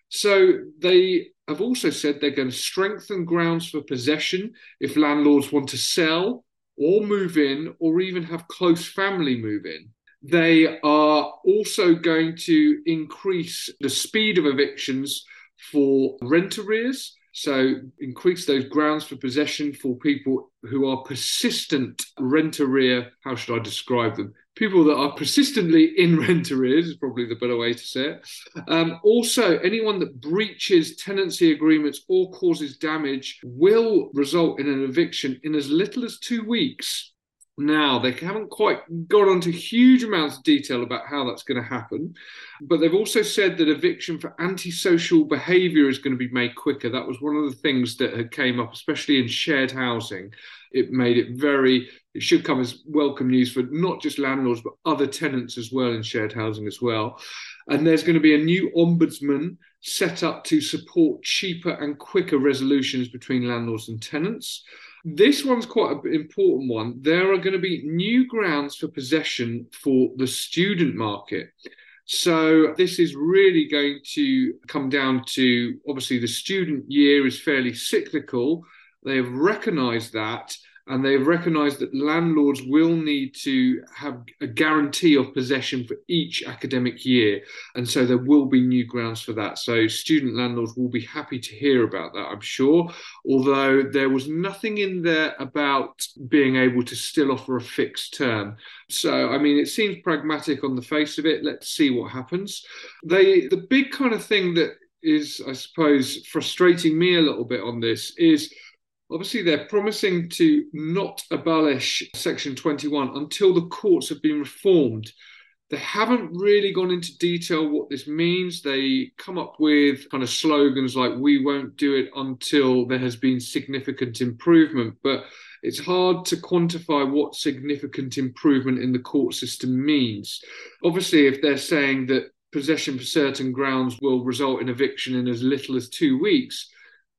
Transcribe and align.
So 0.09 0.59
they 0.79 1.27
have 1.47 1.61
also 1.61 1.89
said 1.89 2.19
they're 2.19 2.31
going 2.31 2.51
to 2.51 2.55
strengthen 2.55 3.25
grounds 3.25 3.69
for 3.69 3.81
possession 3.81 4.53
if 4.79 4.97
landlords 4.97 5.51
want 5.51 5.69
to 5.69 5.77
sell 5.77 6.45
or 6.77 7.01
move 7.01 7.37
in 7.37 7.73
or 7.79 7.99
even 8.01 8.23
have 8.23 8.47
close 8.47 8.87
family 8.87 9.39
move 9.39 9.65
in. 9.65 9.89
They 10.21 10.79
are 10.79 11.33
also 11.45 11.95
going 11.95 12.35
to 12.41 12.81
increase 12.85 13.69
the 13.79 13.89
speed 13.89 14.37
of 14.37 14.45
evictions 14.45 15.23
for 15.71 16.17
rent 16.21 16.57
arrears. 16.57 17.15
So, 17.31 17.75
increase 17.99 18.45
those 18.45 18.65
grounds 18.65 19.05
for 19.05 19.15
possession 19.15 19.73
for 19.73 19.95
people 19.97 20.51
who 20.63 20.89
are 20.89 21.03
persistent 21.03 22.01
rent 22.19 22.59
arrear. 22.59 23.11
How 23.23 23.35
should 23.35 23.57
I 23.57 23.63
describe 23.63 24.17
them? 24.17 24.33
People 24.59 24.83
that 24.83 24.97
are 24.97 25.13
persistently 25.13 25.85
in 25.97 26.19
rent 26.19 26.51
arrears 26.51 26.87
is 26.87 26.97
probably 26.97 27.25
the 27.25 27.35
better 27.35 27.57
way 27.57 27.73
to 27.73 27.79
say 27.79 28.09
it. 28.09 28.27
Um, 28.67 28.99
also, 29.03 29.57
anyone 29.59 29.99
that 29.99 30.19
breaches 30.19 30.97
tenancy 30.97 31.53
agreements 31.53 32.01
or 32.09 32.29
causes 32.31 32.77
damage 32.77 33.39
will 33.43 34.09
result 34.13 34.59
in 34.59 34.67
an 34.67 34.83
eviction 34.83 35.39
in 35.43 35.55
as 35.55 35.69
little 35.69 36.03
as 36.03 36.19
two 36.19 36.43
weeks. 36.43 37.13
Now, 37.59 37.99
they 37.99 38.13
haven't 38.13 38.49
quite 38.49 38.79
got 39.09 39.27
onto 39.27 39.51
huge 39.51 40.03
amounts 40.03 40.37
of 40.37 40.43
detail 40.43 40.81
about 40.81 41.07
how 41.07 41.25
that's 41.25 41.43
going 41.43 41.61
to 41.61 41.67
happen, 41.67 42.13
but 42.61 42.79
they've 42.79 42.93
also 42.93 43.21
said 43.21 43.57
that 43.57 43.67
eviction 43.67 44.17
for 44.17 44.33
antisocial 44.39 45.25
behaviour 45.25 45.89
is 45.89 45.99
going 45.99 46.13
to 46.13 46.17
be 46.17 46.31
made 46.31 46.55
quicker. 46.55 46.89
That 46.89 47.05
was 47.05 47.19
one 47.19 47.35
of 47.35 47.49
the 47.49 47.57
things 47.57 47.97
that 47.97 48.15
had 48.15 48.31
came 48.31 48.61
up, 48.61 48.71
especially 48.71 49.19
in 49.19 49.27
shared 49.27 49.71
housing. 49.71 50.31
It 50.71 50.91
made 50.91 51.17
it 51.17 51.31
very 51.31 51.89
it 52.13 52.23
should 52.23 52.45
come 52.45 52.61
as 52.61 52.81
welcome 52.85 53.29
news 53.29 53.51
for 53.51 53.63
not 53.63 54.01
just 54.01 54.19
landlords 54.19 54.61
but 54.61 54.73
other 54.85 55.07
tenants 55.07 55.57
as 55.57 55.71
well 55.71 55.91
in 55.91 56.01
shared 56.01 56.31
housing 56.31 56.65
as 56.65 56.81
well. 56.81 57.19
And 57.67 57.85
there's 57.85 58.03
going 58.03 58.15
to 58.15 58.21
be 58.21 58.35
a 58.35 58.43
new 58.43 58.71
ombudsman 58.75 59.57
set 59.81 60.23
up 60.23 60.43
to 60.45 60.61
support 60.61 61.23
cheaper 61.23 61.71
and 61.71 61.99
quicker 61.99 62.37
resolutions 62.37 63.09
between 63.09 63.47
landlords 63.47 63.89
and 63.89 64.01
tenants. 64.01 64.63
This 65.05 65.45
one's 65.45 65.65
quite 65.65 66.03
an 66.03 66.13
important 66.13 66.69
one. 66.69 67.01
There 67.01 67.31
are 67.31 67.37
going 67.37 67.53
to 67.53 67.59
be 67.59 67.83
new 67.85 68.27
grounds 68.27 68.75
for 68.75 68.87
possession 68.87 69.67
for 69.71 70.09
the 70.17 70.27
student 70.27 70.95
market. 70.95 71.49
So, 72.05 72.73
this 72.75 72.97
is 72.97 73.15
really 73.15 73.67
going 73.67 73.99
to 74.13 74.55
come 74.67 74.89
down 74.89 75.23
to 75.27 75.79
obviously 75.87 76.17
the 76.17 76.27
student 76.27 76.85
year 76.91 77.25
is 77.27 77.39
fairly 77.39 77.73
cyclical. 77.73 78.65
They 79.05 79.17
have 79.17 79.31
recognized 79.31 80.13
that 80.13 80.57
and 80.89 81.05
they've 81.05 81.25
recognised 81.25 81.79
that 81.79 81.95
landlords 81.95 82.61
will 82.63 82.95
need 82.95 83.33
to 83.35 83.83
have 83.95 84.23
a 84.41 84.47
guarantee 84.47 85.15
of 85.15 85.33
possession 85.33 85.85
for 85.85 85.95
each 86.07 86.43
academic 86.43 87.05
year, 87.05 87.41
and 87.75 87.87
so 87.87 88.05
there 88.05 88.17
will 88.17 88.45
be 88.45 88.59
new 88.59 88.85
grounds 88.85 89.21
for 89.21 89.33
that. 89.33 89.57
So 89.57 89.87
student 89.87 90.35
landlords 90.35 90.75
will 90.75 90.89
be 90.89 91.01
happy 91.01 91.39
to 91.39 91.55
hear 91.55 91.83
about 91.83 92.13
that, 92.13 92.27
I'm 92.27 92.41
sure. 92.41 92.91
Although 93.27 93.83
there 93.83 94.09
was 94.09 94.27
nothing 94.27 94.79
in 94.79 95.01
there 95.01 95.35
about 95.39 96.05
being 96.27 96.55
able 96.57 96.83
to 96.83 96.95
still 96.95 97.31
offer 97.31 97.57
a 97.57 97.61
fixed 97.61 98.15
term. 98.15 98.57
So 98.89 99.29
I 99.29 99.37
mean, 99.37 99.57
it 99.57 99.67
seems 99.67 100.01
pragmatic 100.03 100.63
on 100.63 100.75
the 100.75 100.81
face 100.81 101.17
of 101.17 101.25
it. 101.25 101.43
Let's 101.43 101.69
see 101.69 101.91
what 101.91 102.11
happens. 102.11 102.65
They 103.05 103.47
the 103.47 103.65
big 103.69 103.91
kind 103.91 104.13
of 104.13 104.23
thing 104.23 104.55
that 104.55 104.73
is, 105.01 105.41
I 105.47 105.53
suppose, 105.53 106.25
frustrating 106.27 106.97
me 106.97 107.15
a 107.15 107.21
little 107.21 107.45
bit 107.45 107.61
on 107.61 107.79
this 107.79 108.13
is 108.17 108.53
obviously 109.11 109.41
they're 109.41 109.65
promising 109.65 110.29
to 110.29 110.65
not 110.73 111.21
abolish 111.31 112.03
Section 112.15 112.55
21 112.55 113.17
until 113.17 113.53
the 113.53 113.67
courts 113.67 114.09
have 114.09 114.21
been 114.21 114.39
reformed. 114.39 115.11
They 115.69 115.77
haven't 115.77 116.31
really 116.33 116.73
gone 116.73 116.89
into 116.89 117.17
detail 117.19 117.69
what 117.69 117.89
this 117.89 118.07
means. 118.07 118.61
They 118.61 119.11
come 119.17 119.37
up 119.37 119.59
with 119.59 120.09
kind 120.09 120.23
of 120.23 120.29
slogans 120.29 120.95
like, 120.95 121.13
we 121.15 121.43
won't 121.43 121.77
do 121.77 121.95
it 121.95 122.09
until 122.15 122.87
there 122.87 122.97
has 122.97 123.15
been 123.15 123.39
significant 123.39 124.19
improvement. 124.21 124.95
But 125.03 125.25
it's 125.61 125.79
hard 125.79 126.25
to 126.25 126.37
quantify 126.37 127.07
what 127.09 127.35
significant 127.35 128.17
improvement 128.17 128.79
in 128.79 128.91
the 128.91 128.99
court 128.99 129.35
system 129.35 129.85
means. 129.85 130.41
Obviously, 130.83 131.27
if 131.27 131.39
they're 131.41 131.57
saying 131.57 132.07
that 132.07 132.31
possession 132.51 132.97
for 132.97 133.03
certain 133.03 133.51
grounds 133.51 133.97
will 134.01 134.23
result 134.23 134.61
in 134.61 134.69
eviction 134.69 135.15
in 135.15 135.27
as 135.27 135.43
little 135.43 135.75
as 135.75 135.89
two 135.89 136.19
weeks. 136.19 136.69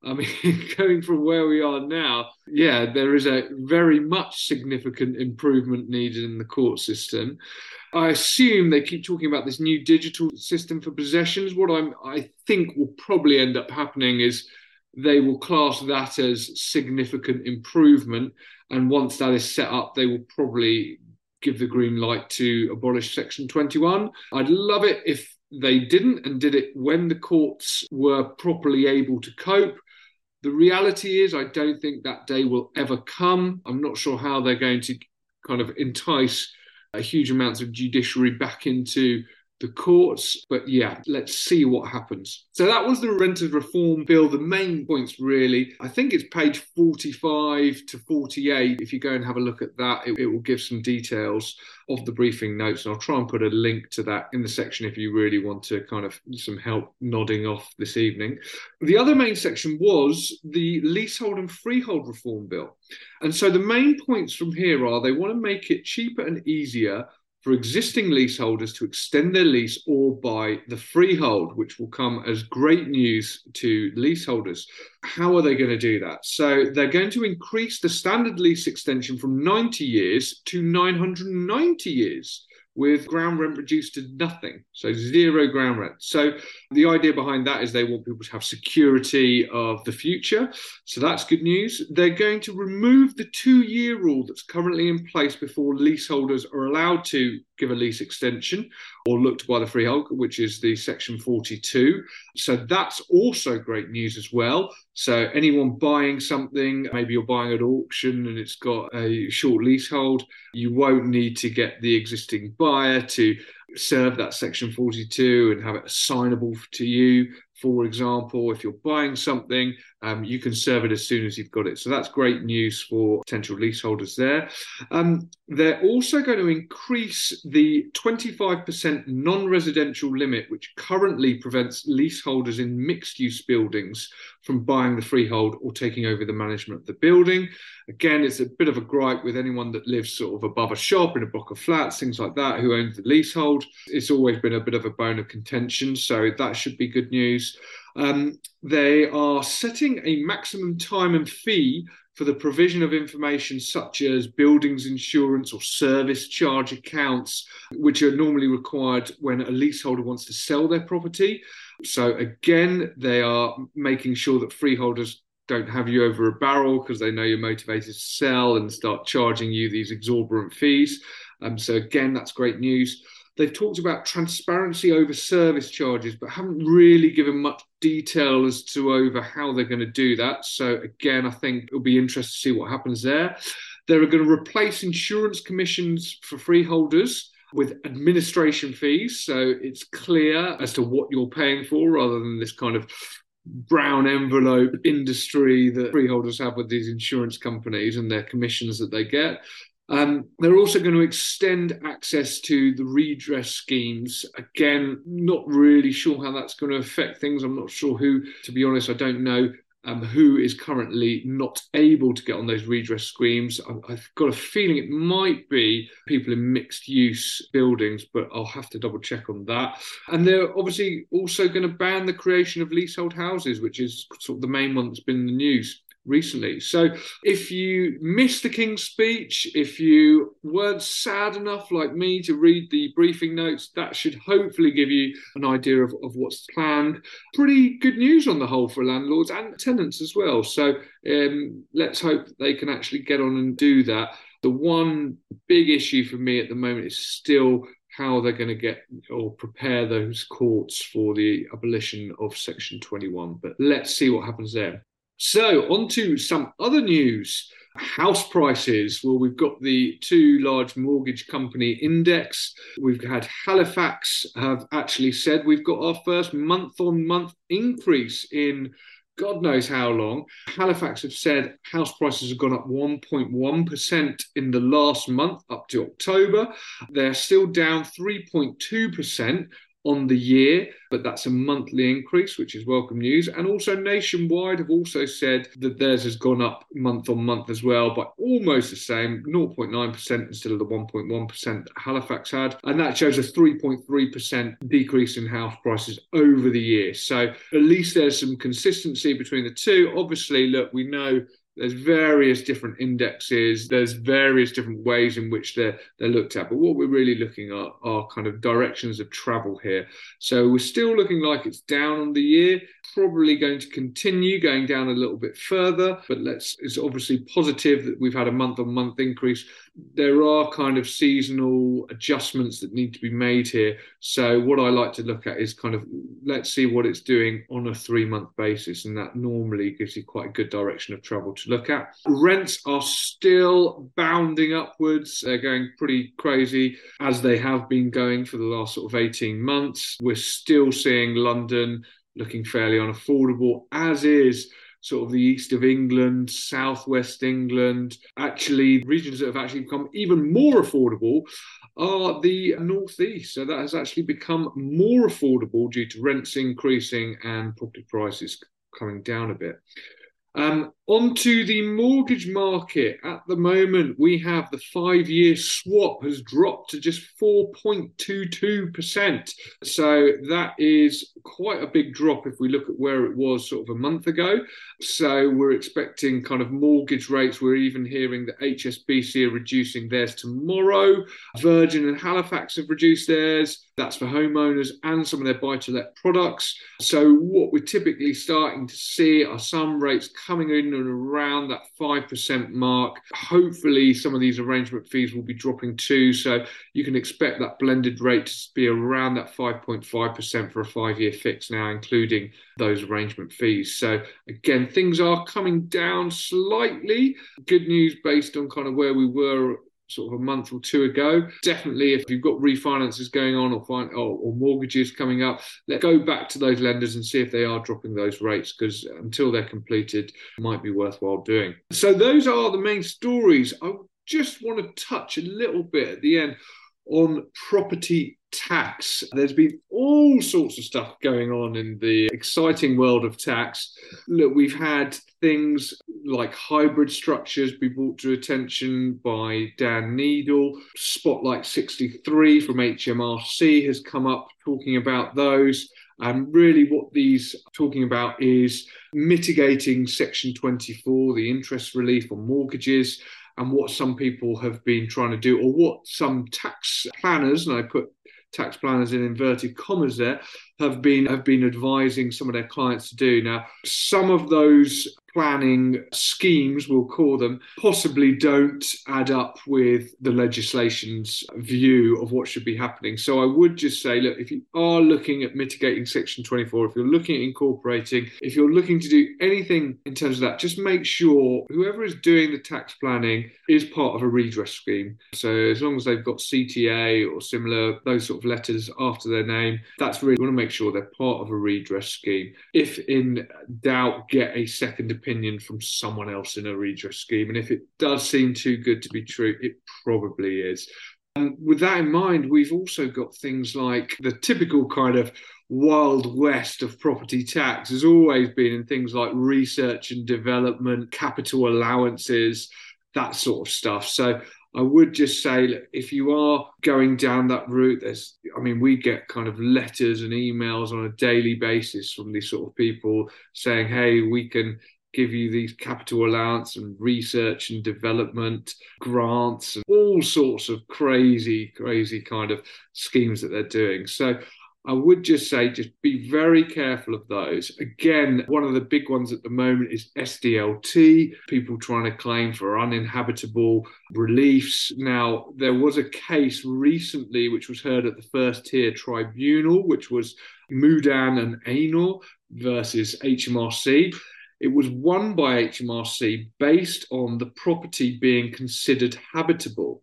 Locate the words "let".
385.71-385.95, 415.69-415.81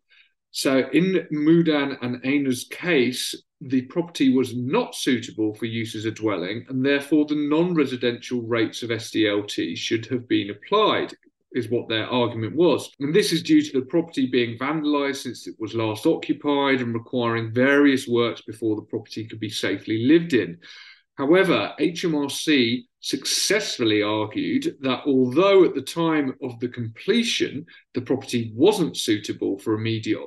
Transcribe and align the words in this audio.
So, 0.51 0.89
in 0.91 1.27
Mudan 1.31 1.97
and 2.01 2.25
Anor's 2.25 2.65
case, 2.71 3.35
the 3.61 3.81
property 3.83 4.33
was 4.33 4.55
not 4.55 4.95
suitable 4.95 5.53
for 5.53 5.65
use 5.65 5.95
as 5.95 6.05
a 6.05 6.11
dwelling, 6.11 6.65
and 6.69 6.83
therefore 6.83 7.25
the 7.25 7.35
non 7.35 7.75
residential 7.75 8.41
rates 8.41 8.81
of 8.81 8.89
SDLT 8.89 9.77
should 9.77 10.05
have 10.07 10.27
been 10.27 10.49
applied, 10.49 11.13
is 11.53 11.69
what 11.69 11.87
their 11.87 12.07
argument 12.07 12.55
was. 12.55 12.91
And 12.99 13.13
this 13.13 13.31
is 13.31 13.43
due 13.43 13.61
to 13.61 13.79
the 13.79 13.85
property 13.85 14.25
being 14.25 14.57
vandalised 14.57 15.23
since 15.23 15.47
it 15.47 15.55
was 15.59 15.73
last 15.73 16.05
occupied 16.05 16.81
and 16.81 16.93
requiring 16.93 17.53
various 17.53 18.07
works 18.07 18.41
before 18.41 18.75
the 18.75 18.81
property 18.83 19.25
could 19.25 19.39
be 19.39 19.49
safely 19.49 20.05
lived 20.05 20.33
in. 20.33 20.59
However, 21.17 21.73
HMRC 21.79 22.83
successfully 22.99 24.03
argued 24.03 24.77
that 24.81 25.01
although 25.07 25.63
at 25.63 25.73
the 25.73 25.81
time 25.81 26.35
of 26.43 26.59
the 26.59 26.67
completion 26.67 27.65
the 27.95 28.01
property 28.01 28.51
wasn't 28.55 28.97
suitable 28.97 29.57
for 29.57 29.73
immediate 29.73 30.19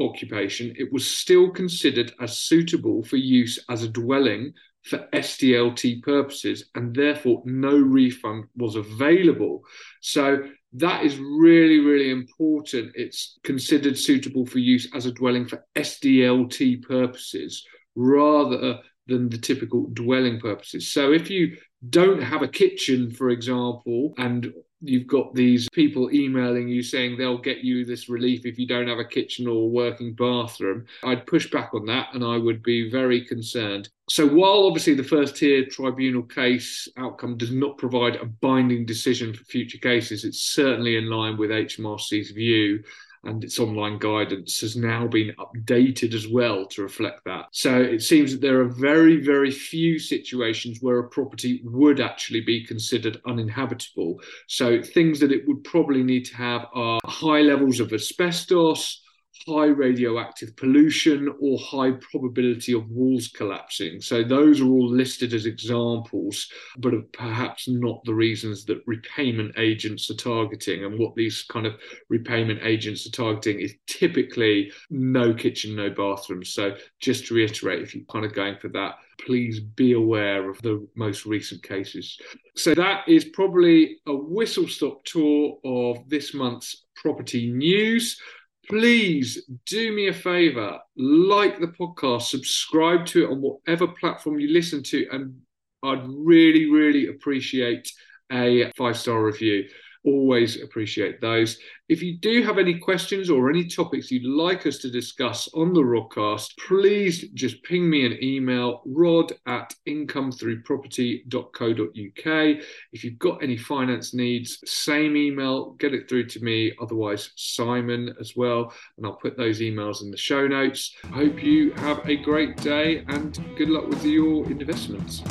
occupation, 0.00 0.74
it 0.78 0.90
was 0.90 1.06
still 1.06 1.50
considered 1.50 2.12
as 2.20 2.38
suitable 2.38 3.02
for 3.02 3.16
use 3.16 3.62
as 3.68 3.82
a 3.82 3.88
dwelling 3.88 4.54
for 4.84 5.06
SDLT 5.12 6.02
purposes, 6.02 6.64
and 6.74 6.94
therefore 6.94 7.42
no 7.44 7.76
refund 7.76 8.44
was 8.56 8.74
available. 8.74 9.62
So 10.00 10.48
that 10.72 11.04
is 11.04 11.18
really, 11.18 11.78
really 11.78 12.10
important. 12.10 12.92
It's 12.94 13.38
considered 13.44 13.98
suitable 13.98 14.46
for 14.46 14.58
use 14.58 14.88
as 14.94 15.04
a 15.04 15.12
dwelling 15.12 15.46
for 15.46 15.64
SDLT 15.76 16.82
purposes 16.82 17.64
rather 17.94 18.80
than 19.06 19.28
the 19.28 19.38
typical 19.38 19.88
dwelling 19.88 20.40
purposes. 20.40 20.88
So 20.88 21.12
if 21.12 21.30
you 21.30 21.56
don't 21.90 22.22
have 22.22 22.42
a 22.42 22.48
kitchen, 22.48 23.10
for 23.10 23.30
example, 23.30 24.14
and 24.18 24.52
you've 24.82 25.06
got 25.06 25.34
these 25.34 25.68
people 25.70 26.12
emailing 26.12 26.68
you 26.68 26.82
saying 26.82 27.16
they'll 27.16 27.38
get 27.38 27.58
you 27.58 27.84
this 27.84 28.08
relief 28.08 28.44
if 28.44 28.58
you 28.58 28.66
don't 28.66 28.88
have 28.88 28.98
a 28.98 29.04
kitchen 29.04 29.46
or 29.46 29.62
a 29.62 29.66
working 29.66 30.12
bathroom, 30.12 30.84
I'd 31.04 31.26
push 31.26 31.50
back 31.50 31.72
on 31.72 31.86
that 31.86 32.08
and 32.14 32.24
I 32.24 32.36
would 32.36 32.62
be 32.62 32.90
very 32.90 33.24
concerned. 33.24 33.88
So, 34.10 34.26
while 34.26 34.66
obviously 34.66 34.94
the 34.94 35.04
first 35.04 35.36
tier 35.36 35.64
tribunal 35.66 36.24
case 36.24 36.88
outcome 36.96 37.36
does 37.36 37.52
not 37.52 37.78
provide 37.78 38.16
a 38.16 38.26
binding 38.26 38.84
decision 38.84 39.32
for 39.32 39.44
future 39.44 39.78
cases, 39.78 40.24
it's 40.24 40.40
certainly 40.40 40.96
in 40.96 41.08
line 41.08 41.36
with 41.36 41.50
HMRC's 41.50 42.32
view 42.32 42.82
and 43.24 43.44
its 43.44 43.58
online 43.58 43.98
guidance 43.98 44.60
has 44.60 44.76
now 44.76 45.06
been 45.06 45.34
updated 45.38 46.14
as 46.14 46.26
well 46.28 46.66
to 46.66 46.82
reflect 46.82 47.24
that. 47.24 47.46
So 47.52 47.80
it 47.80 48.02
seems 48.02 48.32
that 48.32 48.40
there 48.40 48.60
are 48.60 48.68
very, 48.68 49.16
very 49.20 49.50
few 49.50 49.98
situations 49.98 50.78
where 50.80 50.98
a 50.98 51.08
property 51.08 51.60
would 51.64 52.00
actually 52.00 52.40
be 52.40 52.66
considered 52.66 53.20
uninhabitable. 53.26 54.20
So 54.48 54.82
things 54.82 55.20
that 55.20 55.32
it 55.32 55.46
would 55.46 55.62
probably 55.64 56.02
need 56.02 56.24
to 56.26 56.36
have 56.36 56.66
are 56.74 57.00
high 57.04 57.42
levels 57.42 57.80
of 57.80 57.92
asbestos, 57.92 59.01
high 59.46 59.66
radioactive 59.66 60.56
pollution 60.56 61.34
or 61.40 61.58
high 61.58 61.92
probability 61.92 62.72
of 62.72 62.88
walls 62.90 63.28
collapsing. 63.28 64.00
So 64.00 64.22
those 64.22 64.60
are 64.60 64.66
all 64.66 64.88
listed 64.88 65.34
as 65.34 65.46
examples, 65.46 66.48
but 66.78 66.94
perhaps 67.12 67.68
not 67.68 68.04
the 68.04 68.14
reasons 68.14 68.64
that 68.66 68.82
repayment 68.86 69.58
agents 69.58 70.10
are 70.10 70.16
targeting. 70.16 70.84
And 70.84 70.98
what 70.98 71.14
these 71.14 71.44
kind 71.48 71.66
of 71.66 71.74
repayment 72.08 72.60
agents 72.62 73.06
are 73.06 73.10
targeting 73.10 73.60
is 73.60 73.74
typically 73.86 74.72
no 74.90 75.34
kitchen, 75.34 75.74
no 75.74 75.90
bathroom. 75.90 76.44
So 76.44 76.76
just 77.00 77.26
to 77.26 77.34
reiterate, 77.34 77.82
if 77.82 77.94
you're 77.94 78.04
kind 78.04 78.24
of 78.24 78.34
going 78.34 78.58
for 78.58 78.68
that, 78.68 78.96
please 79.24 79.60
be 79.60 79.92
aware 79.92 80.50
of 80.50 80.60
the 80.62 80.86
most 80.94 81.26
recent 81.26 81.62
cases. 81.62 82.18
So 82.56 82.74
that 82.74 83.08
is 83.08 83.26
probably 83.26 83.98
a 84.06 84.14
whistle 84.14 84.68
stop 84.68 85.04
tour 85.04 85.58
of 85.64 86.08
this 86.08 86.34
month's 86.34 86.84
property 86.96 87.50
news 87.50 88.20
please 88.68 89.44
do 89.66 89.92
me 89.92 90.08
a 90.08 90.12
favor 90.12 90.78
like 90.96 91.58
the 91.60 91.66
podcast 91.66 92.22
subscribe 92.22 93.04
to 93.04 93.24
it 93.24 93.30
on 93.30 93.40
whatever 93.40 93.86
platform 93.88 94.38
you 94.38 94.48
listen 94.52 94.82
to 94.82 95.06
and 95.12 95.34
i'd 95.84 96.04
really 96.06 96.70
really 96.70 97.08
appreciate 97.08 97.90
a 98.32 98.70
five 98.76 98.96
star 98.96 99.22
review 99.22 99.68
Always 100.04 100.60
appreciate 100.60 101.20
those. 101.20 101.58
If 101.88 102.02
you 102.02 102.18
do 102.18 102.42
have 102.42 102.58
any 102.58 102.76
questions 102.78 103.30
or 103.30 103.48
any 103.48 103.68
topics 103.68 104.10
you'd 104.10 104.24
like 104.24 104.66
us 104.66 104.78
to 104.78 104.90
discuss 104.90 105.48
on 105.54 105.72
the 105.72 105.82
Rodcast, 105.82 106.48
please 106.66 107.28
just 107.34 107.62
ping 107.62 107.88
me 107.88 108.04
an 108.06 108.18
email, 108.20 108.82
rod 108.84 109.32
at 109.46 109.72
incomethroughproperty.co.uk. 109.88 112.62
If 112.92 113.04
you've 113.04 113.18
got 113.18 113.42
any 113.42 113.56
finance 113.56 114.12
needs, 114.12 114.58
same 114.64 115.16
email, 115.16 115.74
get 115.74 115.94
it 115.94 116.08
through 116.08 116.26
to 116.28 116.40
me. 116.40 116.72
Otherwise, 116.80 117.30
Simon 117.36 118.12
as 118.18 118.34
well. 118.34 118.72
And 118.96 119.06
I'll 119.06 119.16
put 119.16 119.36
those 119.36 119.60
emails 119.60 120.02
in 120.02 120.10
the 120.10 120.16
show 120.16 120.48
notes. 120.48 120.96
I 121.04 121.08
hope 121.08 121.44
you 121.44 121.72
have 121.74 122.08
a 122.08 122.16
great 122.16 122.56
day 122.56 123.04
and 123.06 123.38
good 123.56 123.68
luck 123.68 123.86
with 123.86 124.04
your 124.04 124.50
investments. 124.50 125.22